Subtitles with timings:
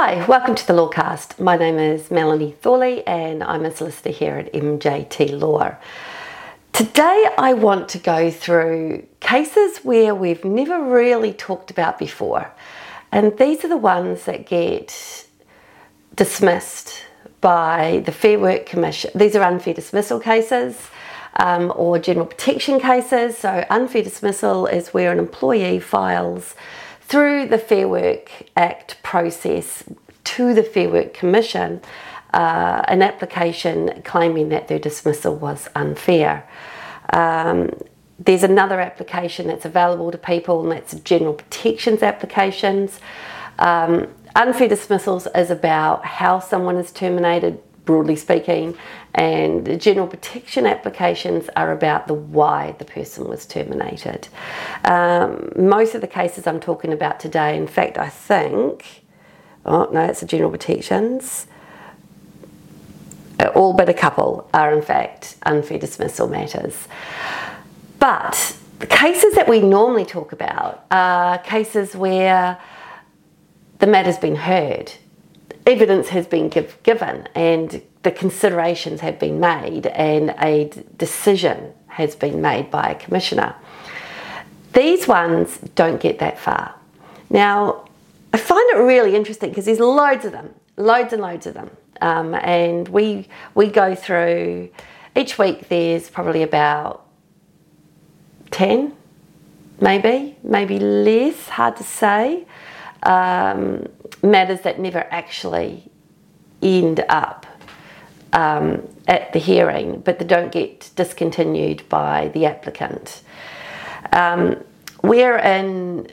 [0.00, 1.40] Hi, welcome to the Lawcast.
[1.40, 5.74] My name is Melanie Thorley and I'm a solicitor here at MJT Law.
[6.72, 12.48] Today I want to go through cases where we've never really talked about before.
[13.10, 15.26] And these are the ones that get
[16.14, 17.02] dismissed
[17.40, 19.10] by the Fair Work Commission.
[19.16, 20.90] These are unfair dismissal cases
[21.34, 23.36] um, or general protection cases.
[23.36, 26.54] So, unfair dismissal is where an employee files
[27.08, 29.84] through the Fair Work Act process
[30.24, 31.80] to the Fair Work Commission
[32.32, 36.48] uh, an application claiming that their dismissal was unfair.
[37.12, 37.70] Um,
[38.18, 43.00] there's another application that's available to people, and that's general protections applications.
[43.58, 48.76] Um, unfair dismissals is about how someone is terminated, broadly speaking,
[49.14, 54.28] and general protection applications are about the why the person was terminated.
[54.84, 59.04] Um, most of the cases I'm talking about today, in fact, I think,
[59.64, 61.46] oh no, it's the general protections.
[63.54, 66.88] All but a couple are, in fact, unfair dismissal matters.
[67.98, 72.58] But the cases that we normally talk about are cases where
[73.78, 74.92] the matter's been heard,
[75.68, 82.16] evidence has been give, given, and the considerations have been made, and a decision has
[82.16, 83.54] been made by a commissioner.
[84.72, 86.74] These ones don't get that far.
[87.30, 87.84] Now,
[88.32, 91.70] I find it really interesting because there's loads of them, loads and loads of them.
[92.00, 94.70] Um, and we we go through
[95.16, 95.68] each week.
[95.68, 97.04] There's probably about
[98.50, 98.92] ten,
[99.80, 101.48] maybe maybe less.
[101.48, 102.46] Hard to say.
[103.02, 103.86] Um,
[104.22, 105.90] matters that never actually
[106.62, 107.46] end up
[108.32, 113.22] um, at the hearing, but they don't get discontinued by the applicant.
[114.12, 114.62] Um,
[115.02, 116.08] we're in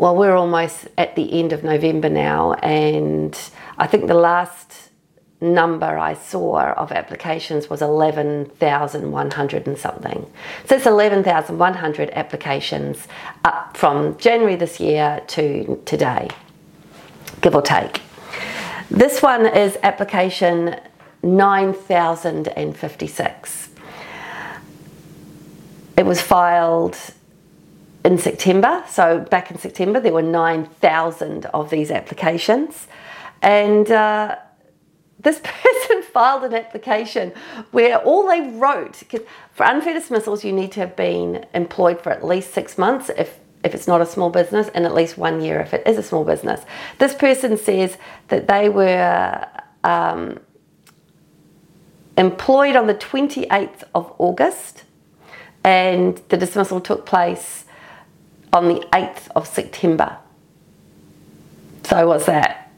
[0.00, 3.38] well, we're almost at the end of November now, and
[3.76, 4.90] I think the last
[5.42, 10.30] number I saw of applications was 11,100 and something.
[10.66, 13.08] So it's 11,100 applications
[13.44, 16.28] up from January this year to today,
[17.40, 18.02] give or take.
[18.90, 20.76] This one is application
[21.22, 23.68] 9,056.
[25.96, 26.96] It was filed
[28.04, 28.84] in September.
[28.88, 32.86] So back in September, there were 9,000 of these applications.
[33.42, 34.36] And uh,
[35.18, 37.32] this person filed an application
[37.70, 39.02] where all they wrote,
[39.52, 43.38] for unfair dismissals, you need to have been employed for at least six months if,
[43.62, 46.02] if it's not a small business, and at least one year if it is a
[46.02, 46.62] small business.
[46.98, 47.98] This person says
[48.28, 49.46] that they were
[49.84, 50.40] um,
[52.16, 54.84] employed on the 28th of August,
[55.64, 57.64] and the dismissal took place
[58.52, 60.18] on the 8th of September.
[61.84, 62.70] So, what's that?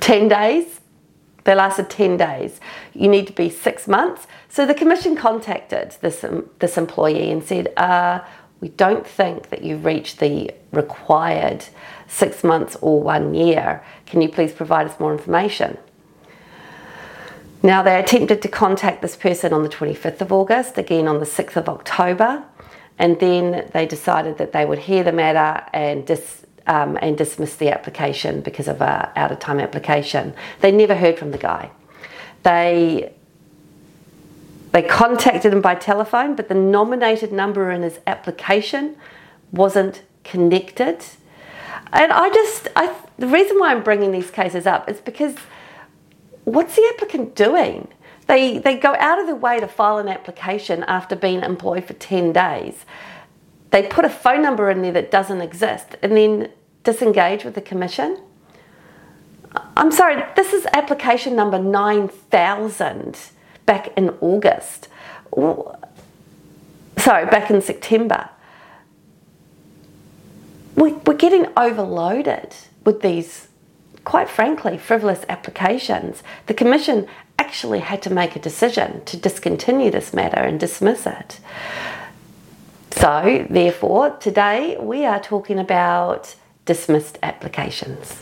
[0.00, 0.80] 10 days?
[1.44, 2.60] They lasted 10 days.
[2.94, 4.26] You need to be six months.
[4.48, 8.20] So, the Commission contacted this, um, this employee and said, uh,
[8.60, 11.64] We don't think that you've reached the required
[12.08, 13.84] six months or one year.
[14.06, 15.78] Can you please provide us more information?
[17.62, 21.26] Now, they attempted to contact this person on the 25th of August, again on the
[21.26, 22.44] 6th of October,
[22.98, 27.56] and then they decided that they would hear the matter and dis, um, and dismiss
[27.56, 30.34] the application because of a out of time application.
[30.60, 31.70] They never heard from the guy.
[32.44, 33.12] They
[34.72, 38.96] they contacted him by telephone, but the nominated number in his application
[39.52, 41.04] wasn't connected.
[41.92, 45.36] And I just, I, the reason why I'm bringing these cases up is because
[46.44, 47.88] what's the applicant doing?
[48.26, 51.94] They, they go out of their way to file an application after being employed for
[51.94, 52.84] 10 days.
[53.70, 56.50] They put a phone number in there that doesn't exist and then
[56.84, 58.20] disengage with the commission.
[59.76, 63.18] I'm sorry, this is application number 9000
[63.68, 64.88] back in August.
[66.96, 68.30] Sorry, back in September.
[70.74, 73.48] We're getting overloaded with these,
[74.04, 76.22] quite frankly, frivolous applications.
[76.46, 77.06] The Commission
[77.38, 81.38] actually had to make a decision to discontinue this matter and dismiss it.
[82.92, 86.34] So, therefore, today we are talking about
[86.64, 88.18] dismissed applications.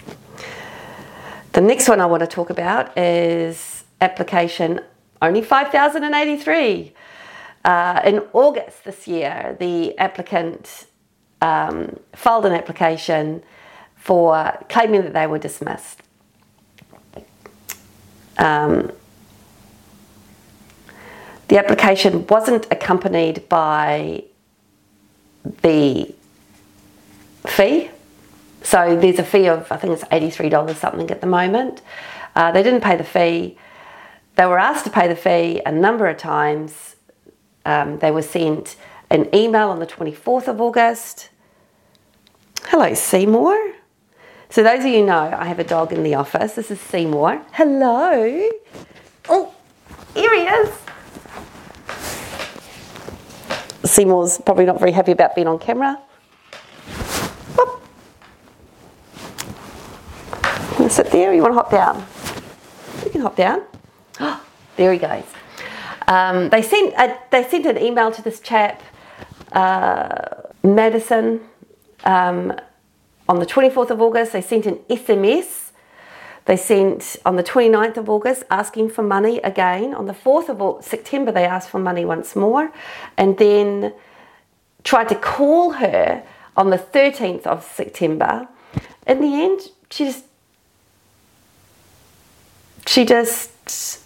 [1.53, 4.81] The next one I want to talk about is application
[5.23, 6.93] only 5083.
[7.65, 10.87] Uh, in August this year, the applicant
[11.43, 13.43] um, filed an application
[13.97, 16.03] for claiming that they were dismissed.
[18.39, 18.93] Um,
[21.49, 24.25] the application wasn't accompanied by
[25.63, 26.15] the
[27.47, 27.91] fee,
[28.63, 31.83] So there's a fee of, I think it's $83 something at the moment.
[32.35, 33.57] Uh, they didn't pay the fee.
[34.37, 36.97] They were asked to pay the fee a number of times.
[37.65, 38.77] Um, they were sent
[39.11, 41.31] an email on the 24th of August.
[42.67, 43.73] Hello, Seymour.
[44.50, 46.55] So, those of you know, I have a dog in the office.
[46.55, 47.43] This is Seymour.
[47.53, 48.50] Hello.
[49.29, 49.55] Oh,
[50.15, 50.75] here he is.
[53.85, 56.00] Seymour's probably not very happy about being on camera.
[60.89, 62.06] Sit there, you want to hop down?
[63.05, 63.62] You can hop down.
[64.77, 65.25] there he goes.
[66.09, 68.83] Um, they sent a, they sent an email to this chap,
[69.53, 71.41] uh, Madison,
[72.05, 72.53] um,
[73.29, 74.33] on the 24th of August.
[74.33, 75.71] They sent an SMS.
[76.45, 79.95] They sent on the 29th of August asking for money again.
[79.95, 82.71] On the 4th of September, they asked for money once more,
[83.17, 83.93] and then
[84.85, 86.23] tried to call her
[86.57, 88.47] on the 13th of September.
[89.09, 89.61] In the end,
[89.91, 90.25] she just
[92.87, 94.06] she just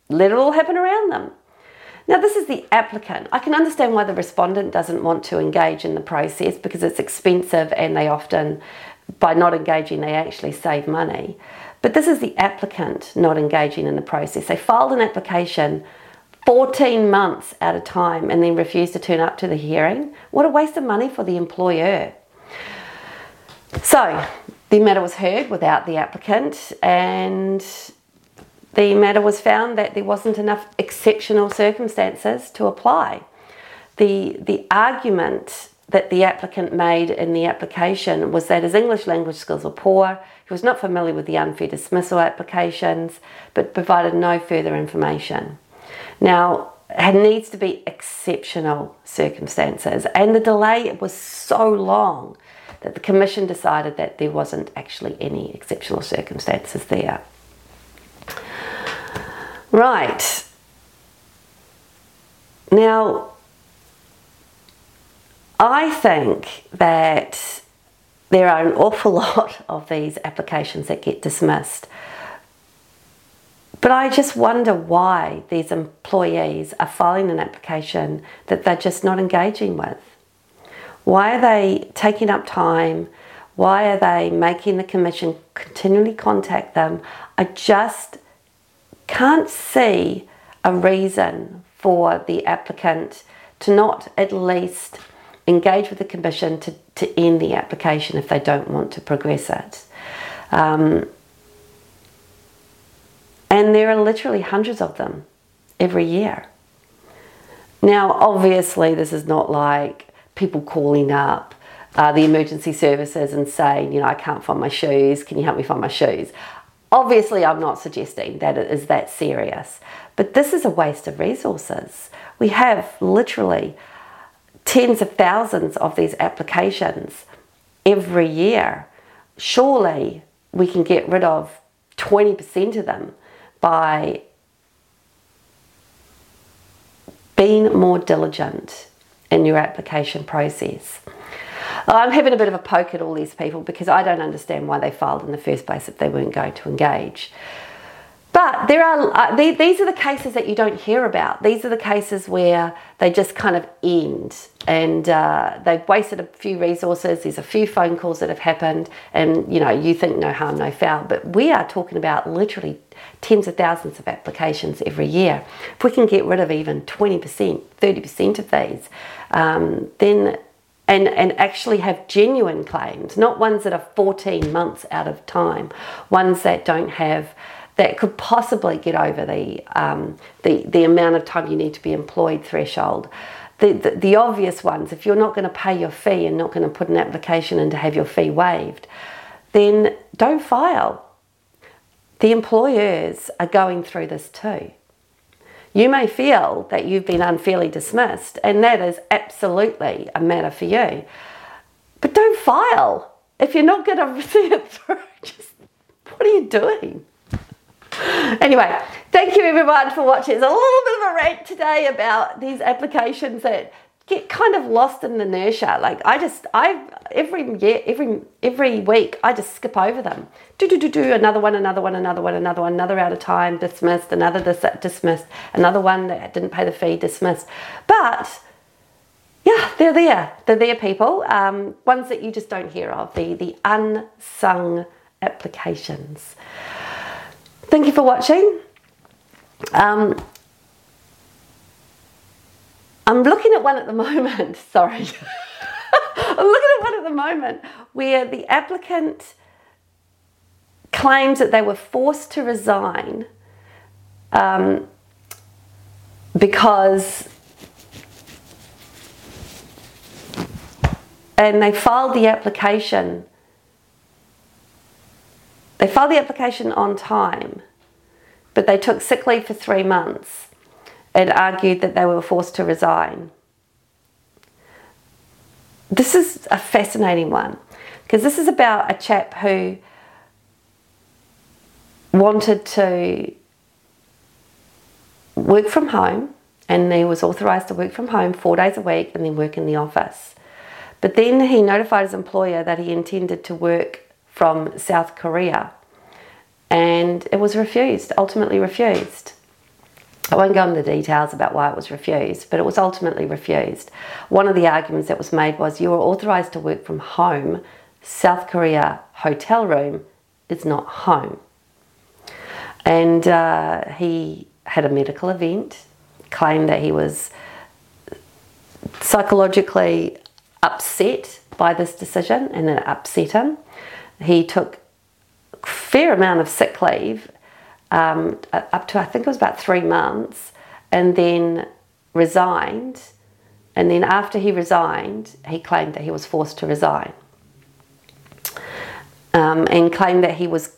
[0.08, 1.32] let it all happen around them.
[2.10, 3.28] Now, this is the applicant.
[3.30, 6.98] I can understand why the respondent doesn't want to engage in the process because it's
[6.98, 8.60] expensive and they often,
[9.20, 11.38] by not engaging, they actually save money.
[11.82, 14.48] But this is the applicant not engaging in the process.
[14.48, 15.84] They filed an application
[16.46, 20.12] 14 months at a time and then refused to turn up to the hearing.
[20.32, 22.12] What a waste of money for the employer.
[23.84, 24.26] So,
[24.70, 27.64] the matter was heard without the applicant and
[28.74, 33.22] the matter was found that there wasn't enough exceptional circumstances to apply.
[33.96, 39.36] The, the argument that the applicant made in the application was that his English language
[39.36, 43.20] skills were poor, he was not familiar with the unfair dismissal applications,
[43.54, 45.58] but provided no further information.
[46.20, 52.36] Now, it needs to be exceptional circumstances, and the delay was so long
[52.80, 57.22] that the Commission decided that there wasn't actually any exceptional circumstances there.
[59.72, 60.44] Right.
[62.72, 63.32] Now,
[65.58, 67.62] I think that
[68.30, 71.86] there are an awful lot of these applications that get dismissed.
[73.80, 79.18] But I just wonder why these employees are filing an application that they're just not
[79.18, 79.98] engaging with.
[81.04, 83.08] Why are they taking up time?
[83.56, 87.00] Why are they making the Commission continually contact them?
[87.38, 88.18] I just
[89.10, 90.28] can't see
[90.64, 93.24] a reason for the applicant
[93.58, 94.98] to not at least
[95.46, 99.50] engage with the Commission to, to end the application if they don't want to progress
[99.50, 99.84] it.
[100.52, 101.08] Um,
[103.50, 105.24] and there are literally hundreds of them
[105.80, 106.46] every year.
[107.82, 111.54] Now, obviously, this is not like people calling up
[111.96, 115.44] uh, the emergency services and saying, you know, I can't find my shoes, can you
[115.44, 116.30] help me find my shoes?
[116.92, 119.80] Obviously, I'm not suggesting that it is that serious,
[120.16, 122.10] but this is a waste of resources.
[122.38, 123.76] We have literally
[124.64, 127.26] tens of thousands of these applications
[127.86, 128.86] every year.
[129.36, 131.60] Surely we can get rid of
[131.96, 133.14] 20% of them
[133.60, 134.22] by
[137.36, 138.88] being more diligent
[139.30, 141.00] in your application process.
[141.86, 144.68] I'm having a bit of a poke at all these people because I don't understand
[144.68, 147.32] why they filed in the first place if they weren't going to engage.
[148.32, 151.42] But there are uh, these are the cases that you don't hear about.
[151.42, 154.36] These are the cases where they just kind of end,
[154.68, 157.24] and uh, they've wasted a few resources.
[157.24, 160.58] There's a few phone calls that have happened, and you know you think no harm,
[160.58, 161.04] no foul.
[161.04, 162.78] But we are talking about literally
[163.20, 165.44] tens of thousands of applications every year.
[165.76, 168.88] If we can get rid of even twenty percent, thirty percent of these,
[169.32, 170.38] um, then
[170.90, 175.70] and, and actually have genuine claims, not ones that are 14 months out of time,
[176.10, 177.32] ones that don't have
[177.76, 181.80] that could possibly get over the, um, the, the amount of time you need to
[181.80, 183.08] be employed threshold.
[183.60, 186.52] The, the, the obvious ones, if you're not going to pay your fee and not
[186.52, 188.88] going to put an application in to have your fee waived,
[189.52, 191.06] then don't file.
[192.18, 194.72] The employers are going through this too.
[195.72, 200.64] You may feel that you've been unfairly dismissed, and that is absolutely a matter for
[200.64, 201.04] you.
[202.00, 203.14] But don't file.
[203.38, 205.52] If you're not going to see it through, just
[206.08, 207.06] what are you doing?
[208.40, 208.80] Anyway,
[209.12, 210.36] thank you everyone for watching.
[210.36, 213.72] It's a little bit of a rant today about these applications that
[214.10, 215.78] get kind of lost in the inertia.
[215.80, 220.28] Like I just, I every year, every every week, I just skip over them.
[220.58, 223.20] Do do do do another one, another one, another one, another one, another out of
[223.20, 224.12] time, dismissed.
[224.12, 225.26] Another dis- dismissed.
[225.54, 227.46] Another one that didn't pay the fee, dismissed.
[227.86, 228.42] But
[229.44, 230.32] yeah, they're there.
[230.46, 231.24] They're there, people.
[231.28, 233.14] Um, ones that you just don't hear of.
[233.14, 234.86] The the unsung
[235.22, 236.36] applications.
[237.62, 238.60] Thank you for watching.
[239.72, 240.20] Um,
[243.10, 245.04] I'm looking at one at the moment, sorry.
[246.16, 249.34] I'm looking at one at the moment where the applicant
[250.92, 253.26] claims that they were forced to resign
[254.32, 254.86] um,
[256.38, 257.28] because
[261.36, 263.24] and they filed the application.
[265.78, 267.62] They filed the application on time
[268.54, 270.49] but they took sick leave for three months
[271.14, 273.30] and argued that they were forced to resign.
[275.90, 277.58] This is a fascinating one.
[278.04, 279.78] Because this is about a chap who
[282.12, 283.32] wanted to
[285.36, 286.34] work from home
[286.68, 289.56] and he was authorised to work from home four days a week and then work
[289.56, 290.34] in the office.
[291.00, 295.72] But then he notified his employer that he intended to work from South Korea
[296.68, 299.32] and it was refused, ultimately refused.
[300.30, 303.26] I won't go into the details about why it was refused, but it was ultimately
[303.26, 303.90] refused.
[304.28, 307.62] One of the arguments that was made was you are authorised to work from home.
[308.02, 310.04] South Korea hotel room
[310.48, 311.40] is not home.
[312.84, 315.84] And uh, he had a medical event,
[316.30, 317.30] claimed that he was
[319.00, 320.16] psychologically
[320.62, 323.58] upset by this decision and it upset him.
[324.20, 324.78] He took
[325.62, 327.30] a fair amount of sick leave
[327.90, 330.52] um, up to I think it was about three months,
[330.92, 331.66] and then
[332.14, 333.02] resigned.
[333.76, 337.12] And then after he resigned, he claimed that he was forced to resign,
[339.32, 340.76] um, and claimed that he was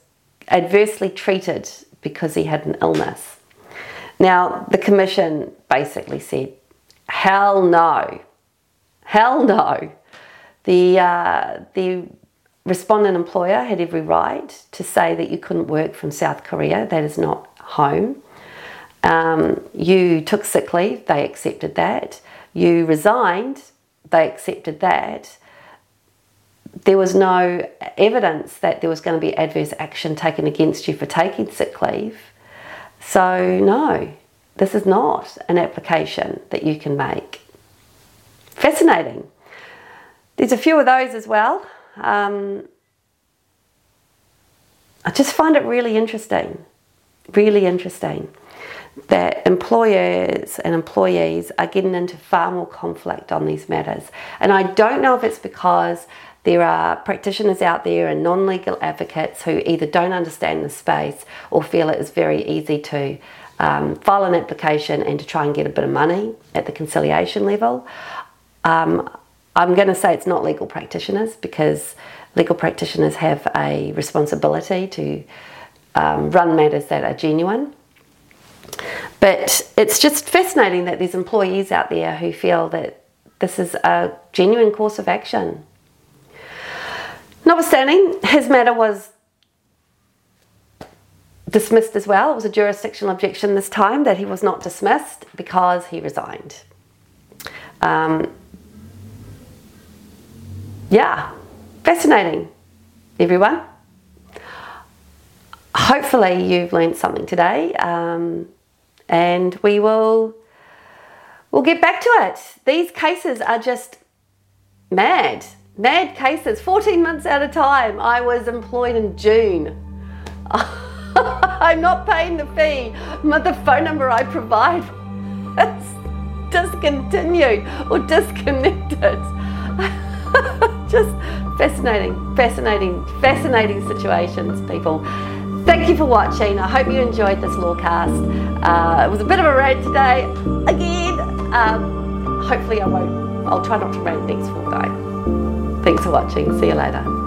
[0.48, 1.68] adversely treated
[2.02, 3.38] because he had an illness.
[4.18, 6.52] Now the commission basically said,
[7.08, 8.20] "Hell no,
[9.04, 9.92] hell no."
[10.64, 12.06] The uh, the
[12.64, 17.04] respondent employer had every right to say that you couldn't work from South Korea, that
[17.04, 18.22] is not home.
[19.02, 22.20] Um, you took sick leave, they accepted that.
[22.54, 23.62] You resigned,
[24.10, 25.38] they accepted that.
[26.84, 30.94] There was no evidence that there was going to be adverse action taken against you
[30.94, 32.18] for taking sick leave.
[33.00, 34.12] So, no,
[34.56, 37.40] this is not an application that you can make.
[38.46, 39.26] Fascinating.
[40.36, 41.66] There's a few of those as well.
[41.96, 42.68] Um,
[45.04, 46.64] I just find it really interesting,
[47.34, 48.32] really interesting
[49.08, 54.04] that employers and employees are getting into far more conflict on these matters.
[54.38, 56.06] And I don't know if it's because
[56.44, 61.24] there are practitioners out there and non legal advocates who either don't understand the space
[61.50, 63.18] or feel it is very easy to
[63.58, 66.72] um, file an application and to try and get a bit of money at the
[66.72, 67.86] conciliation level.
[68.64, 69.08] Um,
[69.54, 71.94] I'm going to say it's not legal practitioners because
[72.34, 75.24] legal practitioners have a responsibility to
[75.94, 77.74] um, run matters that are genuine.
[79.20, 83.04] But it's just fascinating that there's employees out there who feel that
[83.40, 85.64] this is a genuine course of action.
[87.44, 89.10] Notwithstanding, his matter was
[91.50, 92.32] dismissed as well.
[92.32, 96.62] It was a jurisdictional objection this time that he was not dismissed because he resigned.
[97.80, 98.32] Um,
[100.92, 101.32] yeah,
[101.84, 102.50] fascinating,
[103.18, 103.62] everyone.
[105.74, 108.46] Hopefully, you've learned something today, um,
[109.08, 110.34] and we will
[111.50, 112.38] we'll get back to it.
[112.66, 114.00] These cases are just
[114.90, 115.46] mad,
[115.78, 116.60] mad cases.
[116.60, 117.98] 14 months at a time.
[117.98, 119.74] I was employed in June.
[120.50, 122.94] I'm not paying the fee.
[123.24, 124.82] But the phone number I provide
[125.58, 129.18] is discontinued or disconnected.
[130.92, 131.10] just
[131.56, 135.02] fascinating, fascinating, fascinating situations, people.
[135.64, 136.58] Thank you for watching.
[136.58, 138.62] I hope you enjoyed this lawcast.
[138.62, 140.24] Uh, it was a bit of a rant today,
[140.70, 141.18] again.
[141.54, 143.46] Um, hopefully, I won't.
[143.46, 144.92] I'll try not to rant next fortnight.
[145.82, 146.58] Thanks for watching.
[146.60, 147.21] See you later.